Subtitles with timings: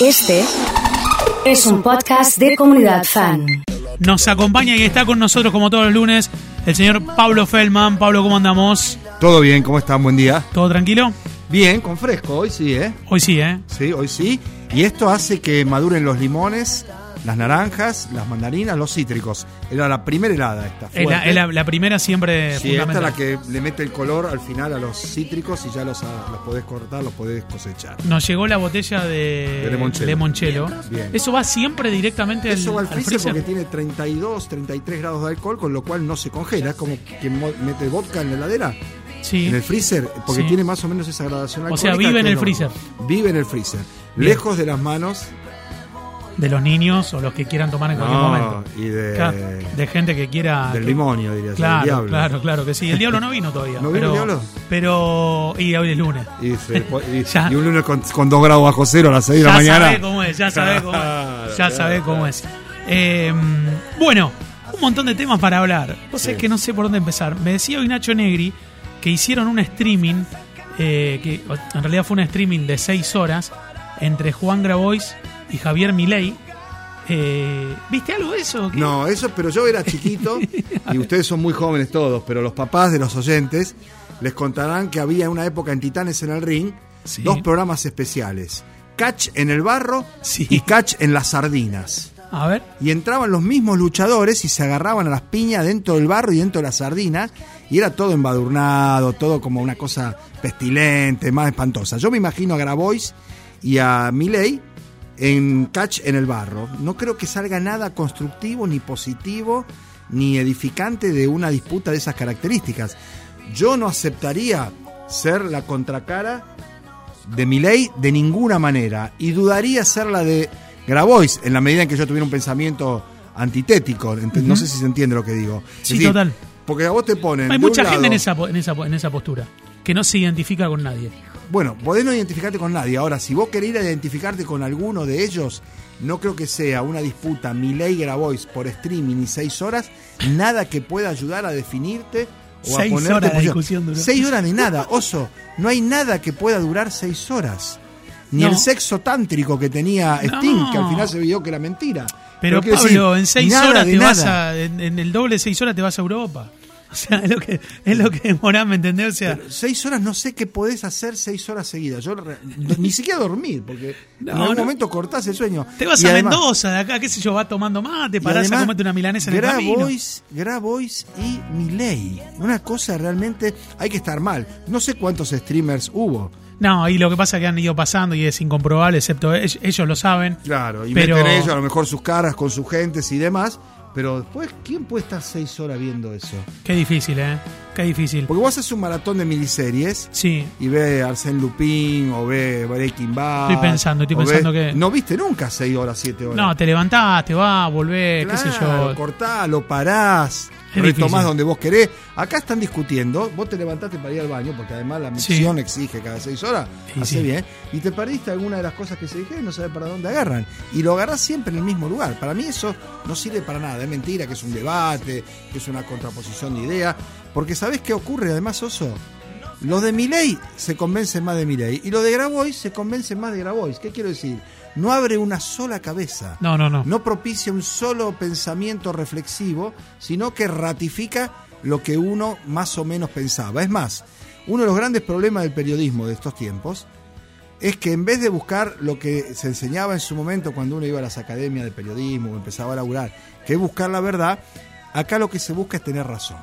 [0.00, 0.42] Este
[1.44, 3.46] es un podcast de comunidad fan.
[3.98, 6.30] Nos acompaña y está con nosotros como todos los lunes
[6.64, 7.98] el señor Pablo Feldman.
[7.98, 8.98] Pablo, ¿cómo andamos?
[9.20, 10.02] Todo bien, ¿cómo están?
[10.02, 10.42] Buen día.
[10.54, 11.12] ¿Todo tranquilo?
[11.50, 12.94] Bien, con fresco, hoy sí, ¿eh?
[13.10, 13.58] Hoy sí, ¿eh?
[13.66, 14.40] Sí, hoy sí.
[14.72, 16.86] Y esto hace que maduren los limones,
[17.24, 19.46] las naranjas, las mandarinas, los cítricos.
[19.70, 20.88] Era la primera helada esta.
[20.94, 24.26] Es la, la- la primera siempre Sí, esta es la que le mete el color
[24.26, 27.96] al final a los cítricos y ya los, ah, los podés cortar, los podés cosechar.
[28.06, 30.06] Nos llegó la botella de, De limoncello.
[30.06, 30.66] limoncello.
[30.90, 31.10] Bien.
[31.12, 33.32] Eso va siempre directamente al, Eso va al al freezer, freezer.
[33.32, 36.70] porque tiene 32, 33 grados de alcohol, con lo cual no se congela.
[36.70, 38.74] Es como quien mo- mete vodka en la heladera,
[39.22, 39.48] Sí.
[39.48, 40.48] en el freezer, porque Sí.
[40.48, 42.40] tiene más o menos esa gradación O sea, vive en que el no.
[42.40, 42.70] freezer.
[43.06, 43.80] Vive en el freezer.
[44.16, 44.30] Bien.
[44.30, 45.26] Lejos de las manos
[46.36, 48.64] De los niños o los que quieran tomar en cualquier No, momento.
[48.76, 50.70] y de- de gente que quiera.
[50.72, 52.08] del limonio, diría yo, del Claro, diablo.
[52.08, 52.90] claro, claro que sí.
[52.90, 53.78] El diablo no vino todavía.
[53.82, 54.40] ¿No vino el diablo?
[54.68, 55.54] Pero.
[55.58, 56.26] Y hoy es lunes.
[56.40, 56.78] Y, se-
[57.12, 57.48] y- Ya.
[57.50, 59.56] y un lunes con, con 2 grados bajo cero a las 6 de la Ya
[59.56, 59.86] mañana.
[59.86, 61.56] sabe cómo es, ya sabe cómo es.
[61.58, 62.44] Ya sabe cómo es.
[62.88, 63.34] Eh,
[63.98, 64.32] bueno,
[64.72, 65.94] un montón de temas para hablar.
[66.10, 66.34] Vos Sí.
[66.36, 67.36] que no sé por dónde empezar.
[67.40, 68.52] Me decía hoy Nacho Negri
[69.02, 70.24] que hicieron un streaming,
[70.78, 71.42] eh, que
[71.74, 73.52] en realidad fue un streaming de 6 horas,
[74.00, 75.14] entre Juan Grabois
[75.50, 76.36] y Javier Milei.
[77.08, 78.70] Eh, ¿Viste algo de eso?
[78.70, 78.78] ¿Qué?
[78.78, 80.38] No, eso, pero yo era chiquito
[80.92, 83.74] y ustedes son muy jóvenes todos, pero los papás de los oyentes
[84.20, 87.22] les contarán que había una época en Titanes en el Ring Sí.
[87.22, 88.62] dos programas especiales:
[88.96, 90.46] Catch en el barro Sí.
[90.50, 92.12] y Catch en las sardinas.
[92.30, 92.62] A ver.
[92.80, 96.38] Y entraban los mismos luchadores y se agarraban a las piñas dentro del barro y
[96.38, 97.32] dentro de las sardinas.
[97.70, 101.96] Y era todo embadurnado, todo como una cosa pestilente, más espantosa.
[101.96, 103.14] Yo me imagino a Grabois
[103.62, 104.60] y a Miley
[105.20, 106.68] en catch en el barro.
[106.80, 109.64] No creo que salga nada constructivo, ni positivo,
[110.08, 112.96] ni edificante de una disputa de esas características.
[113.54, 114.70] Yo no aceptaría
[115.08, 116.44] ser la contracara
[117.36, 120.48] de Milei de ninguna manera y dudaría ser la de
[120.86, 123.04] Grabois en la medida en que yo tuviera un pensamiento
[123.36, 124.16] antitético.
[124.16, 125.62] No sé si se entiende lo que digo.
[125.82, 126.32] Sí, total.
[126.66, 127.50] Porque a vos te ponen.
[127.52, 129.46] Hay mucha gente lado- en esa, en, esa, en esa postura,
[129.84, 131.10] que no se identifica con nadie.
[131.50, 132.96] Bueno, podés no identificarte con nadie.
[132.96, 135.62] Ahora, si vos querés ir a identificarte con alguno de ellos,
[136.00, 139.90] no creo que sea una disputa Milei Grabois por streaming y seis horas,
[140.28, 142.28] nada que pueda ayudar a definirte
[142.62, 143.42] o Seis a ponerte horas posición.
[143.54, 143.96] discusión duró.
[143.98, 145.28] Seis horas de nada, oso.
[145.58, 147.78] No hay nada que pueda durar seis horas.
[148.32, 148.48] Ni No.
[148.50, 150.70] el sexo tántrico que tenía Sting, No.
[150.70, 152.06] que al final se vio que era mentira.
[152.40, 154.56] Pero, Pablo, decir, en seis horas de te vas a.
[154.56, 156.48] En, en el doble de seis horas te vas a Europa.
[156.90, 159.14] O sea, es lo que, es lo que demorás, ¿me entendés?
[159.14, 162.02] O sea, Pero seis horas no sé qué podés hacer seis horas seguidas.
[162.04, 162.16] Yo
[162.78, 164.62] ni siquiera dormir, porque No, en algún no.
[164.62, 165.66] momento cortás el sueño.
[165.78, 168.16] te vas Y a además- Mendoza, de acá, qué sé yo, vas tomando más, te
[168.16, 169.76] y parás a además, comerte una milanesa en el camino.
[169.76, 172.20] Grabois, Grabois y Milei.
[172.38, 174.46] Una cosa realmente hay que estar mal.
[174.66, 176.30] No sé cuántos streamers hubo.
[176.58, 179.58] No, y lo que pasa es que han ido pasando y es incomprobable, excepto ellos,
[179.62, 180.36] ellos lo saben.
[180.44, 183.58] Claro, y Pero- meten ellos a lo mejor sus caras con sus gentes y demás.
[183.92, 186.36] Pero después, ¿quién puede estar seis horas viendo eso?
[186.62, 187.38] Qué difícil, ¿eh?
[187.74, 188.24] Qué difícil.
[188.26, 193.12] Porque vos haces un maratón de miniseries Sí, y ve Arsène Lupin o ve Breaking
[193.14, 193.50] Bad.
[193.50, 196.36] Estoy pensando, estoy pensando que- No viste nunca seis horas, siete horas.
[196.36, 198.94] no, te levantás, te vas, volvés, qué sé Claro, yo.
[198.94, 201.88] cortás, lo parás, Es retomás donde vos querés.
[202.16, 205.32] Acá están discutiendo, vos te levantaste para ir al baño, porque además la Sí.
[205.34, 207.22] misión exige cada seis horas, Y hace sí.
[207.22, 209.86] bien, y te perdiste alguna de las cosas que se dijeron y no sabes para
[209.86, 210.46] dónde agarran.
[210.72, 212.18] Y lo agarrás siempre en el mismo lugar.
[212.20, 212.74] Para mí eso
[213.06, 216.60] no sirve para nada, es mentira, que es un debate, que es una contraposición de
[216.62, 216.94] ideas,
[217.34, 218.94] porque ¿sabés qué ocurre además, Oso?
[219.62, 223.32] Los de Milei se convencen más de Milei y los de Grabois se convencen más
[223.32, 223.78] de Grabois.
[223.78, 224.40] ¿Qué quiero decir?
[224.74, 226.82] No abre una sola cabeza No, no, no.
[226.84, 231.32] no propicia un solo pensamiento reflexivo, sino que ratifica
[231.62, 233.62] lo que uno más o menos pensaba.
[233.62, 234.04] Es más,
[234.46, 236.86] uno de los grandes problemas del periodismo de estos tiempos
[237.60, 240.86] es que en vez de buscar lo que se enseñaba en su momento cuando uno
[240.86, 243.14] iba a las academias de periodismo o empezaba a laburar,
[243.46, 244.38] que es buscar la verdad,
[244.94, 246.38] acá lo que se busca es tener razón.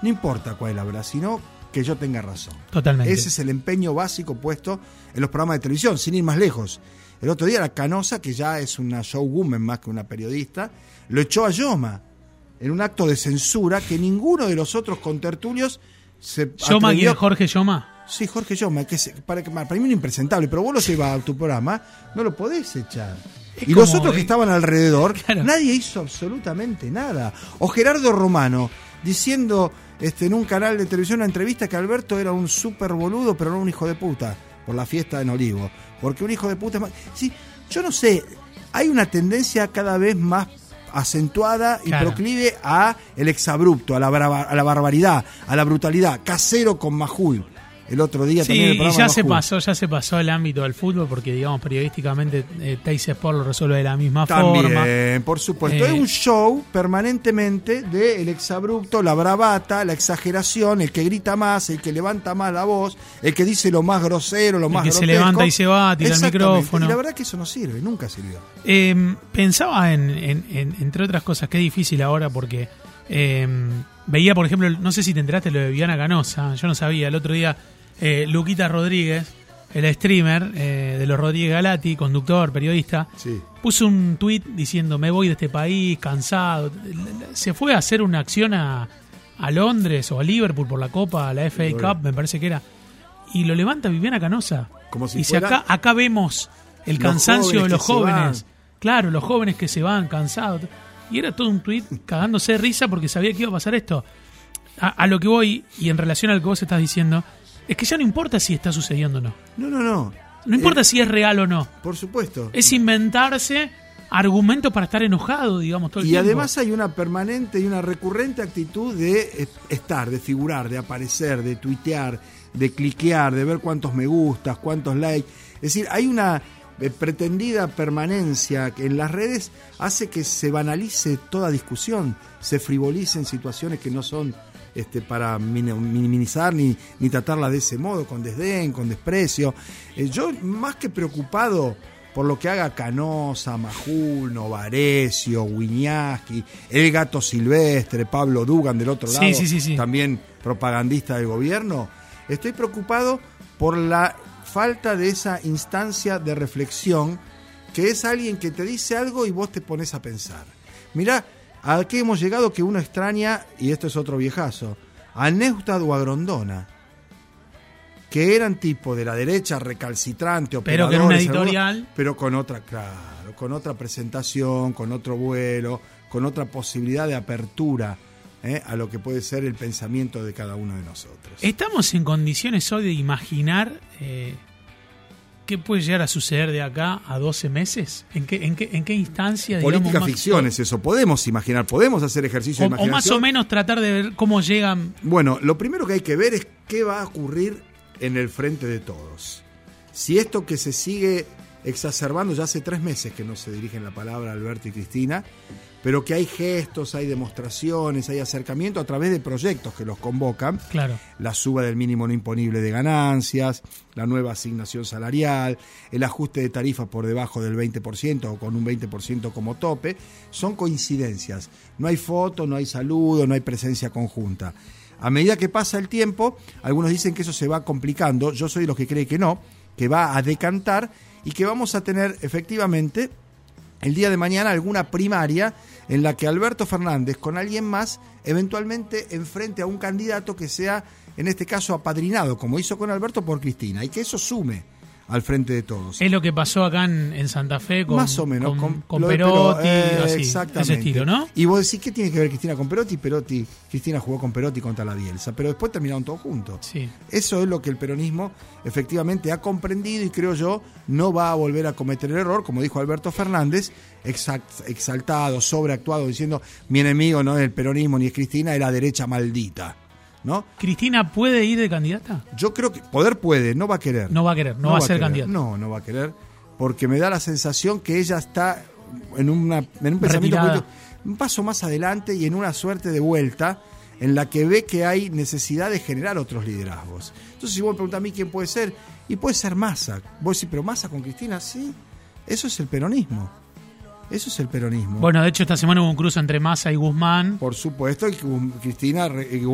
[0.00, 1.42] No importa cuál es la verdad, sino
[1.72, 2.54] que yo tenga razón.
[2.70, 3.12] Totalmente.
[3.12, 4.80] Ese es el empeño básico puesto
[5.14, 6.80] en los programas de televisión, sin ir más lejos.
[7.20, 10.70] El otro día la Canosa, que ya es una showwoman más que una periodista,
[11.08, 12.00] lo echó a Yoma
[12.60, 15.80] en un acto de censura que ninguno de los otros contertulios
[16.20, 16.92] se Yoma.
[17.16, 18.04] Jorge Yoma.
[18.08, 21.24] Sí, Jorge Yoma, que es, para, para mí un impresentable, pero vos lo llevas a
[21.24, 21.82] tu programa,
[22.14, 23.16] no lo podés echar.
[23.54, 25.44] Es y los otros que estaban alrededor, Claro.
[25.44, 27.32] nadie hizo absolutamente nada.
[27.58, 28.70] O Gerardo Romano
[29.02, 33.36] diciendo este, en un canal de televisión una entrevista que Alberto era un súper boludo,
[33.36, 34.34] pero no un hijo de puta,
[34.66, 35.70] por la fiesta en Olivo.
[36.00, 36.90] Porque un hijo de puta es más.
[37.14, 37.32] Sí,
[37.70, 38.24] yo no sé,
[38.72, 40.48] hay una tendencia cada vez más
[40.92, 42.06] acentuada y Claro.
[42.06, 47.44] proclive a el exabrupto, a la, a la barbaridad, a la brutalidad, casero con majul.
[47.90, 50.62] El otro día Sí, también el y ya se pasó, ya se pasó el ámbito
[50.62, 54.62] del fútbol porque digamos periodísticamente eh, Teis Sport lo resuelve de la misma forma.
[54.62, 55.84] También, por supuesto.
[55.84, 61.36] Eh, es un show permanentemente de el exabrupto, la bravata, la exageración, el que grita
[61.36, 64.72] más, el que levanta más la voz, el que dice lo más grosero, lo El
[64.72, 66.84] más que se levanta y se va, tira el micrófono.
[66.84, 68.38] Y la verdad que eso no sirve, nunca sirvió.
[68.64, 72.68] Eh, pensaba en, en- en- entre otras cosas, qué difícil ahora porque
[73.08, 73.46] eh,
[74.06, 77.08] veía, por ejemplo, no sé si te enteraste lo de Viviana Canosa, yo no sabía,
[77.08, 77.56] el otro día
[78.00, 79.26] eh, Luquita Rodríguez,
[79.74, 83.40] el streamer eh, de los Rodríguez Galati, conductor, periodista, Sí.
[83.62, 86.70] puso un tuit diciendo me voy de este país, cansado.
[87.34, 88.88] Se fue a hacer una acción a,
[89.38, 91.64] a Londres o a Liverpool por la Copa, la FA.
[91.72, 92.62] Cup, me parece que era.
[93.34, 94.68] Y lo levanta Viviana Canosa.
[94.90, 96.48] Como si y si fuera acá, acá vemos
[96.86, 98.46] el cansancio de los jóvenes.
[98.78, 100.62] Claro, los jóvenes que se van cansados.
[101.10, 104.02] Y era todo un tuit cagándose de risa porque sabía que iba a pasar esto.
[104.80, 107.22] A, a lo que voy, y en relación a lo que vos estás diciendo,
[107.68, 109.34] es que ya no importa si está sucediendo o no.
[109.56, 110.12] No, no, no.
[110.46, 111.68] No importa Eh, si es real o no.
[111.82, 112.50] por supuesto.
[112.52, 113.70] Es inventarse
[114.10, 116.26] argumentos para estar enojado, digamos, todo el Y tiempo.
[116.26, 121.56] además hay una permanente y una recurrente actitud de estar, de figurar, de aparecer, de
[121.56, 122.18] tuitear,
[122.54, 125.28] de cliquear, de ver cuántos me gustas, cuántos likes.
[125.56, 126.40] Es decir, hay una
[126.80, 133.26] eh, pretendida permanencia que en las redes hace que se banalice toda discusión, se frivolicen
[133.26, 134.34] situaciones que no son
[134.78, 139.54] este, para min- minimizar ni, ni tratarla de ese modo, con desdén, con desprecio.
[139.96, 141.76] Eh, yo más que preocupado
[142.14, 149.08] por lo que haga Canosa, Majul, Novarecio, Wiñaski, el gato silvestre, Pablo Dugan del otro
[149.12, 149.76] lado, sí, sí, sí.
[149.76, 151.88] también propagandista del gobierno,
[152.28, 153.20] estoy preocupado
[153.58, 157.20] por la falta de esa instancia de reflexión
[157.74, 160.44] que es alguien que te dice algo y vos te pones a pensar.
[160.94, 161.24] Mirá,
[161.62, 164.76] ¿a qué hemos llegado que uno extraña, y esto es otro viejazo,
[165.14, 166.66] a Neustad o a Grondona?
[168.10, 172.34] que eran tipo de la derecha recalcitrante, Pero que en una editorial- algunos, pero con
[172.34, 177.98] otra, claro, con otra presentación, con otro vuelo, con otra posibilidad de apertura
[178.42, 178.62] ¿eh?
[178.64, 181.34] a lo que puede ser el pensamiento de cada uno de nosotros.
[181.42, 184.34] ¿Estamos en condiciones hoy de imaginar eh,
[185.48, 188.04] qué puede llegar a suceder de acá a 12 meses?
[188.14, 189.56] ¿En qué, en qué, en qué instancia?
[189.58, 192.86] digamos, Política más- ficción es eso, podemos imaginar, podemos hacer ejercicio O, de o más
[192.86, 193.16] imaginación.
[193.16, 194.94] o menos tratar de ver cómo llegan.
[195.02, 197.62] Bueno, lo primero que hay que ver es qué va a ocurrir
[197.98, 199.42] en el frente de todos.
[199.90, 201.26] Si esto que se sigue
[201.64, 205.24] exacerbando, ya hace tres meses que no se dirigen la palabra Alberto y Cristina,
[205.82, 210.58] pero que hay gestos, hay demostraciones, hay acercamiento a través de proyectos que los convocan,
[210.70, 210.98] Claro.
[211.20, 213.62] la suba del mínimo no imponible de ganancias,
[213.94, 215.56] la nueva asignación salarial,
[215.92, 219.96] el ajuste de tarifa por debajo del 20% o con un 20% como tope,
[220.30, 221.48] son coincidencias.
[221.78, 224.54] No hay foto, no hay saludo, no hay presencia conjunta.
[225.00, 228.62] A medida que pasa el tiempo, algunos dicen que eso se va complicando, yo soy
[228.62, 229.40] de los que cree que no,
[229.76, 230.90] que va a decantar
[231.24, 233.10] y que vamos a tener efectivamente
[233.80, 235.54] el día de mañana alguna primaria
[235.88, 240.84] en la que Alberto Fernández con alguien más eventualmente enfrente a un candidato que sea,
[241.16, 244.77] en este caso, apadrinado, como hizo con Alberto por Cristina, y que eso sume
[245.08, 246.00] al frente de todos.
[246.00, 248.56] Es lo que pasó acá en, en Santa Fe con, Más o menos,
[248.86, 250.72] con, Perotti, eh, así, exactamente.
[250.72, 251.28] ese estilo, ¿no?
[251.34, 252.98] Y vos decís, ¿qué tiene que ver Cristina con Perotti?
[252.98, 256.58] Perotti, Cristina jugó con Perotti contra la Bielsa, pero después terminaron todos juntos.
[256.60, 256.88] Sí.
[257.10, 258.32] Eso es lo que el peronismo
[258.64, 262.60] efectivamente ha comprendido y creo yo no va a volver a cometer el error, como
[262.60, 263.72] dijo Alberto Fernández,
[264.04, 269.06] exaltado, sobreactuado, diciendo mi enemigo no es el peronismo ni es Cristina, es la derecha
[269.06, 269.87] maldita.
[270.28, 270.44] ¿No?
[270.58, 272.24] ¿Cristina puede ir de candidata?
[272.36, 274.12] Yo creo que poder puede, no va a querer.
[274.12, 275.32] No va a querer, no, va a ser candidata.
[275.32, 276.12] No, no va a querer,
[276.58, 278.62] porque me da la sensación que ella está
[279.16, 280.64] en, una, en un pensamiento
[281.04, 283.62] un paso más adelante y en una suerte de vuelta
[284.00, 287.12] en la que ve que hay necesidad de generar otros liderazgos.
[287.32, 288.74] Entonces, si vos me preguntás a mí quién puede ser,
[289.08, 290.00] y puede ser Massa.
[290.20, 291.74] Vos decís, pero Massa con Cristina, sí.
[292.26, 293.30] Eso es el peronismo.
[294.10, 295.00] Eso es el peronismo.
[295.00, 297.36] Bueno, de hecho, esta semana hubo un cruce entre Massa y Guzmán.
[297.38, 298.14] Por supuesto, y
[298.62, 299.08] Cristina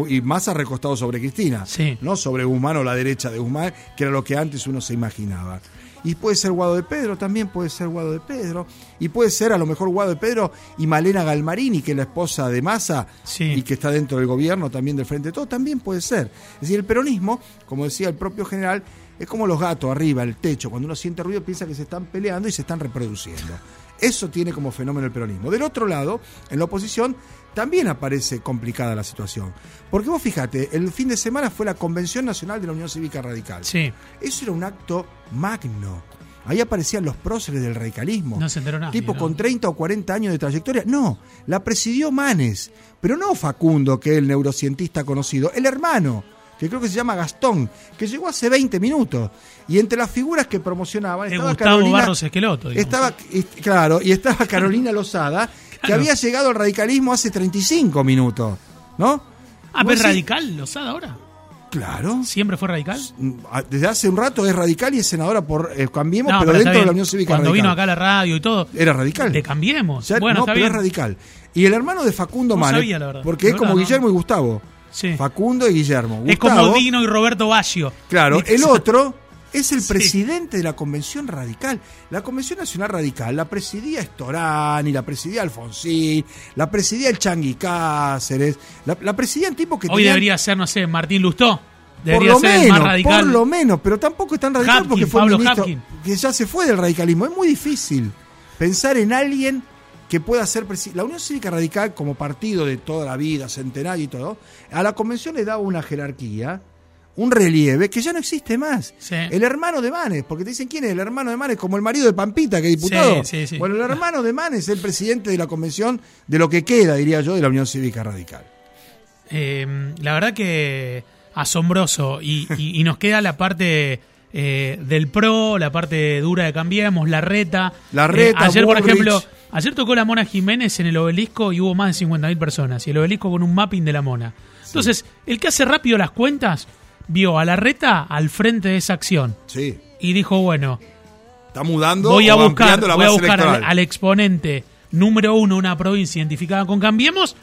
[0.09, 1.99] y Massa recostado sobre Cristina, Sí.
[2.01, 4.95] no sobre Guzmán o la derecha de Guzmán, que era lo que antes uno se
[4.95, 5.61] imaginaba.
[6.07, 8.67] Y puede ser Guado de Pedro, también puede ser Guado de Pedro.
[9.01, 12.03] Y puede ser a lo mejor Guado de Pedro y Malena Galmarini, que es la
[12.05, 13.45] esposa de Massa Sí.
[13.45, 16.31] y que está dentro del gobierno también del Frente de Todo, también puede ser.
[16.57, 18.83] Es decir, el peronismo, como decía el propio general,
[19.19, 20.69] es como los gatos arriba, el techo.
[20.71, 23.55] Cuando uno siente ruido piensa que se están peleando y se están reproduciendo.
[24.01, 25.51] Eso tiene como fenómeno el peronismo.
[25.51, 26.21] Del otro lado,
[26.51, 27.17] en la oposición,
[27.55, 29.53] también aparece complicada la situación.
[29.91, 33.23] Porque vos fíjate, el fin de semana fue la Convención Nacional de la Unión Cívica
[33.23, 33.65] Radical.
[33.65, 36.03] Sí, Eso era un acto magno.
[36.47, 38.39] Ahí aparecían los próceres del radicalismo.
[38.39, 39.01] no se enteró nadie.
[39.01, 39.19] Tipo ¿no?
[39.21, 40.83] con 30 o 40 años de trayectoria.
[40.85, 42.71] No, la presidió Manes.
[43.01, 46.23] Pero no Facundo, que es el neurocientista conocido, el hermano.
[46.59, 47.69] Que creo que se llama Gastón,
[47.99, 49.31] que llegó hace 20 minutos.
[49.69, 52.71] Y entre las figuras que promocionaban Es estaba Gustavo Carolina, Barros Esqueloto.
[52.71, 55.95] estaba, est- claro, y estaba Carolina Lozada, que Claro.
[56.03, 58.59] había llegado al radicalismo hace 35 minutos,
[58.99, 59.23] ¿no?
[59.73, 61.17] Ah, pero es radical, Lozada ahora.
[61.71, 62.23] Claro.
[62.23, 63.01] ¿Siempre fue radical?
[63.69, 66.59] Desde hace un rato es radical y es senadora por eh, Cambiemos, No, pero, está
[66.71, 67.63] dentro de la Unión Cívica Cuando Radical.
[67.65, 69.33] vino acá a la radio y todo, Era radical.
[69.33, 70.07] le cambiemos.
[70.07, 70.71] Ya- bueno, no, está pero bien.
[70.71, 71.17] es radical.
[71.53, 73.23] Y el hermano de Facundo No Manes, sabía, la verdad.
[73.25, 73.81] porque De es como verdad.
[73.89, 74.63] Guillermo y Gustavo.
[74.95, 75.15] Sí.
[75.17, 76.23] Facundo y Guillermo.
[76.25, 77.93] Es Gustavo, como Dino y Roberto Baggio.
[78.09, 79.13] Claro, el otro
[79.53, 79.89] es el Sí.
[79.93, 81.81] presidente de la Convención Radical.
[82.11, 86.25] La Convención Nacional Radical la presidía Estorani, la presidía Alfonsín,
[86.55, 90.67] la presidía el Changui Cáceres, la, la presidían tipos que Hoy tenían- debería ser, no
[90.69, 91.57] sé, Martín Lustó.
[91.59, 93.21] por Debería lo ser menos, más radical.
[93.25, 95.83] por lo menos, pero tampoco es tan radical Hapkin, porque fue Pablo un ministro Hapkin.
[96.05, 97.25] que ya se fue del radicalismo.
[97.27, 98.13] Es muy difícil
[98.59, 99.63] pensar en alguien
[100.15, 100.97] que pueda ser presidente.
[100.99, 104.37] La Unión Cívica Radical, como partido de toda la vida, centenario y todo,
[104.71, 106.61] a la convención le daba una jerarquía,
[107.17, 108.95] un relieve que ya no existe más.
[108.99, 109.17] Sí.
[109.17, 111.83] El hermano de Manes, porque te dicen quién es el hermano de Manes, como el
[111.83, 113.25] marido de Pampita, que es diputado.
[113.25, 113.59] Sí, sí, sí.
[113.59, 116.95] Bueno, el hermano de Manes es el presidente de la convención de lo que queda,
[116.95, 118.45] diría yo, de la Unión Cívica Radical.
[119.31, 121.03] Eh, la verdad que
[121.35, 122.21] asombroso.
[122.23, 124.01] Y, y- y nos queda la parte
[124.33, 127.73] eh, del pro, la parte dura de Cambiemos, la reta.
[127.93, 129.23] La Eh, reta, ayer, por ejemplo,
[129.55, 132.87] ayer tocó la Mona Jiménez en el obelisco y hubo más de 50.000 personas.
[132.87, 134.35] Y el obelisco con un mapping de la Mona.
[134.67, 136.69] Entonces, el que hace rápido las cuentas
[137.09, 139.37] vio a la reta al frente de esa acción.
[139.47, 139.79] Sí.
[140.01, 140.79] Y dijo, bueno,
[141.55, 146.19] Está mudando voy a buscar, la voy a buscar al, exponente número uno una provincia
[146.19, 147.37] identificada con Cambiemos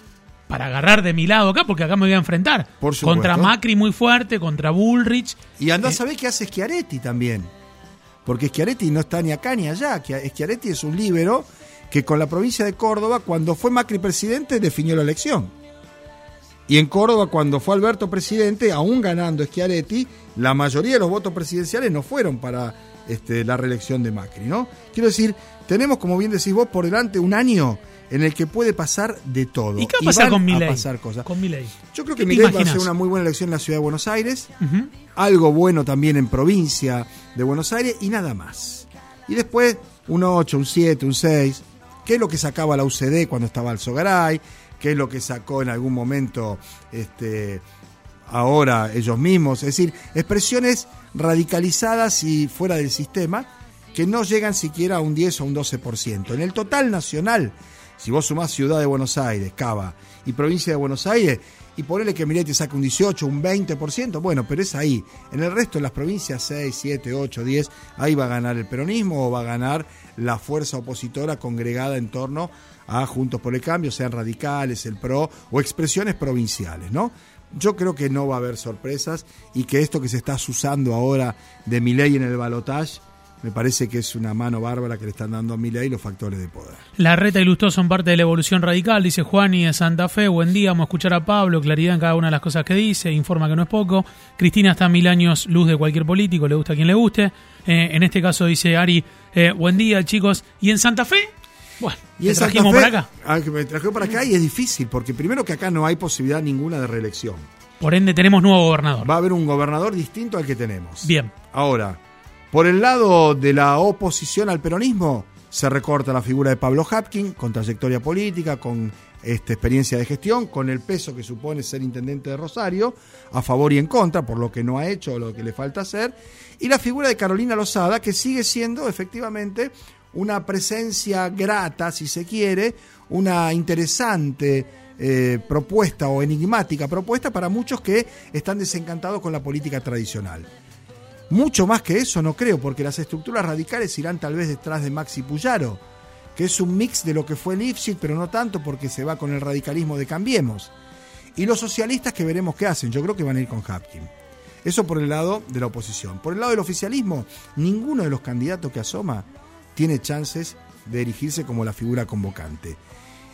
[0.49, 2.67] para agarrar de mi lado acá, porque acá me voy a enfrentar.
[2.81, 3.05] Por supuesto.
[3.05, 5.37] contra Macri muy fuerte, contra Bullrich.
[5.61, 7.45] Y andá a saber qué hace Schiaretti también.
[8.25, 10.03] Porque Schiaretti no está ni acá ni allá.
[10.03, 11.45] Schiaretti es un líbero
[11.91, 15.49] que con la provincia de Córdoba, cuando fue Macri presidente, definió la elección.
[16.67, 20.07] Y en Córdoba, cuando fue Alberto presidente, aún ganando Schiaretti,
[20.37, 22.73] la mayoría de los votos presidenciales no fueron para
[23.09, 24.69] este, la reelección de Macri, ¿no?
[24.93, 25.35] Quiero decir,
[25.67, 27.77] tenemos, como bien decís vos, por delante un año
[28.09, 29.79] en el que puede pasar de todo.
[29.79, 30.69] ¿Y qué va a pasar con Milei?
[30.69, 31.25] pasar cosas.
[31.25, 31.65] Con Milei.
[31.93, 33.79] Yo creo ¿Qué que Milei va a ser una muy buena elección en la ciudad
[33.79, 34.47] de Buenos Aires
[35.15, 37.05] algo bueno también en provincia
[37.35, 38.87] de Buenos Aires y nada más.
[39.27, 41.63] Y después un 8, un 7, un 6,
[42.05, 44.41] que es lo que sacaba la UCD cuando estaba el Sogaray,
[44.79, 46.57] que es lo que sacó en algún momento
[46.91, 47.61] este,
[48.27, 49.59] ahora ellos mismos.
[49.63, 53.45] Es decir, expresiones radicalizadas y fuera del sistema
[53.93, 56.33] que no llegan siquiera a un 10 o un 12%.
[56.33, 57.51] En el total nacional,
[57.97, 59.93] si vos sumás Ciudad de Buenos Aires, Cava
[60.25, 61.39] y Provincia de Buenos Aires,
[61.81, 65.03] y ponele que Milei te saque un 18, un 20%, bueno, pero es ahí.
[65.31, 68.67] En el resto de las provincias, 6, 7, 8, 10, ahí va a ganar el
[68.67, 72.51] peronismo o va a ganar la fuerza opositora congregada en torno
[72.87, 77.11] a Juntos por el Cambio, sean radicales, el PRO o expresiones provinciales, ¿no?
[77.57, 80.93] Yo creo que no va a haber sorpresas y que esto que se está usando
[80.93, 81.35] ahora
[81.65, 83.01] de Milei en el balotaje,
[83.43, 86.39] me parece que es una mano bárbara que le están dando a Milei los factores
[86.39, 86.75] de poder.
[86.97, 90.27] La reta y Lustó son parte de la evolución radical, dice Juani de Santa Fe.
[90.27, 92.73] Buen día, vamos a escuchar a Pablo, claridad en cada una de las cosas que
[92.75, 94.05] dice, informa que no es poco.
[94.37, 97.31] Cristina está a mil años luz de cualquier político, le gusta a quien le guste.
[97.65, 100.43] Eh, en este caso dice Ari, eh, buen día chicos.
[100.59, 101.17] ¿Y en Santa Fe?
[101.79, 103.09] Bueno, Y en Santa trajimos Fe, para acá.
[103.25, 105.95] ah, que me trajeron para acá y es difícil, porque primero que acá no hay
[105.95, 107.35] posibilidad ninguna de reelección.
[107.79, 109.09] Por ende tenemos nuevo gobernador.
[109.09, 111.07] Va a haber un gobernador distinto al que tenemos.
[111.07, 111.31] Bien.
[111.51, 111.97] Ahora,
[112.51, 117.31] por el lado de la oposición al peronismo, se recorta la figura de Pablo Hapkin,
[117.33, 118.91] con trayectoria política, con
[119.23, 122.93] este, experiencia de gestión, con el peso que supone ser intendente de Rosario,
[123.31, 125.53] a favor y en contra, por lo que no ha hecho o lo que le
[125.53, 126.13] falta hacer,
[126.59, 129.71] y la figura de Carolina Lozada, que sigue siendo efectivamente
[130.13, 132.75] una presencia grata, si se quiere,
[133.09, 134.65] una interesante
[134.99, 140.45] eh, propuesta o enigmática propuesta para muchos que están desencantados con la política tradicional.
[141.31, 144.91] Mucho más que eso no creo, porque las estructuras radicales irán tal vez detrás de
[144.91, 145.79] Maxi Puyaro,
[146.35, 149.15] que es un mix de lo que fue Lipschitz, pero no tanto porque se va
[149.15, 150.71] con el radicalismo de Cambiemos.
[151.37, 154.01] Y los socialistas que veremos qué hacen, yo creo que van a ir con Hapkin.
[154.65, 156.19] Eso por el lado de la oposición.
[156.19, 159.23] Por el lado del oficialismo, ninguno de los candidatos que asoma
[159.73, 162.75] tiene chances de erigirse como la figura convocante.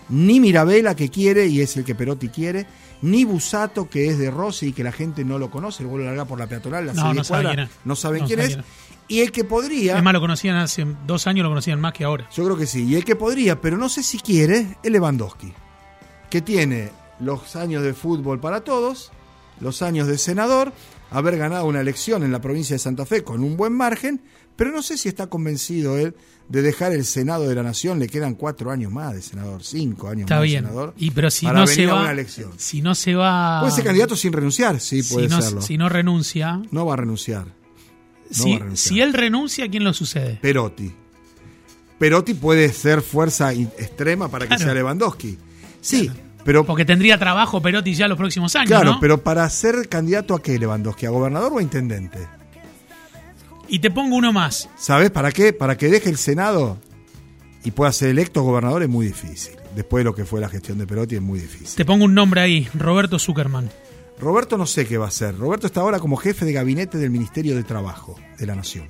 [0.10, 2.66] Ni Mirabella que quiere y es el que Perotti quiere,
[3.02, 6.06] ni Busato que es de Rossi y que la gente no lo conoce, lo vuelve
[6.06, 8.50] a largar por la peatonal, la No, no sabe cuadra, no saben No quién sabe
[8.50, 8.56] es.
[8.56, 8.66] quién
[9.10, 12.04] Y el que podría, Es más, lo conocían hace dos años, lo conocían más que
[12.06, 12.28] ahora.
[12.34, 15.54] yo creo que sí, y el que podría, pero no sé si quiere, es Lewandowski,
[16.30, 19.12] que tiene los años de fútbol para todos,
[19.60, 20.72] los años de senador,
[21.10, 24.22] haber ganado una elección en la provincia de Santa Fe con un buen margen,
[24.58, 26.14] Pero no sé si está convencido él
[26.50, 28.00] de dejar el Senado de la Nación.
[28.00, 30.64] Le quedan cuatro años más de senador, cinco años Está más bien.
[30.64, 30.94] de senador.
[30.98, 32.52] Y pero si para no venir se a va, una elección.
[32.58, 35.62] si no se va, Puede ser candidato sin renunciar, sí, puede si no, serlo.
[35.62, 37.46] si no renuncia, No va a renunciar.
[38.32, 38.94] si, va a renunciar.
[38.94, 40.40] si él renuncia, ¿quién lo sucede?
[40.42, 40.92] Perotti.
[42.00, 44.64] Perotti puede ser fuerza extrema para que Claro.
[44.64, 45.38] sea Lewandowski.
[45.82, 46.12] Sí,
[46.46, 49.00] pero Porque tendría trabajo Perotti ya los próximos años, claro, ¿no?
[49.00, 52.20] pero para ser candidato a qué Lewandowski, a gobernador o a intendente.
[53.68, 54.70] Y te pongo uno más.
[54.78, 55.54] ¿Sabes para qué?
[55.54, 56.78] Para que deje el Senado
[57.64, 59.56] y pueda ser electo gobernador es muy difícil.
[59.76, 61.76] Después de lo que fue la gestión de Perotti es muy difícil.
[61.76, 63.70] Te pongo un nombre ahí, Roberto Zuckerman.
[64.20, 65.38] Roberto no sé qué va a hacer.
[65.38, 68.90] Roberto está ahora como jefe de gabinete del Ministerio de Trabajo de la Nación.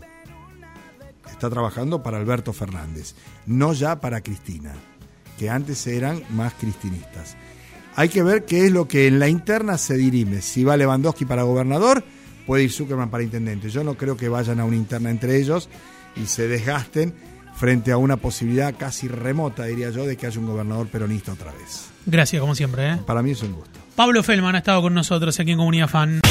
[1.29, 3.15] Está trabajando para Alberto Fernández,
[3.45, 4.73] no ya para Cristina,
[5.37, 7.35] que antes eran más cristinistas.
[7.95, 10.41] Hay que ver qué es lo que en la interna se dirime.
[10.41, 12.03] Si va Lewandowski para gobernador,
[12.47, 13.69] puede ir Zuckerman para intendente.
[13.69, 15.69] Yo no creo que vayan a una interna entre ellos
[16.15, 17.13] y se desgasten
[17.55, 21.51] frente a una posibilidad casi remota, diría yo, de que haya un gobernador peronista otra
[21.51, 21.89] vez.
[22.05, 22.93] Gracias, como siempre.
[22.93, 22.97] ¿eh?
[23.05, 23.77] Para mí es un gusto.
[23.95, 26.21] Pablo Feldman ha estado con nosotros aquí en Comunidad Fan.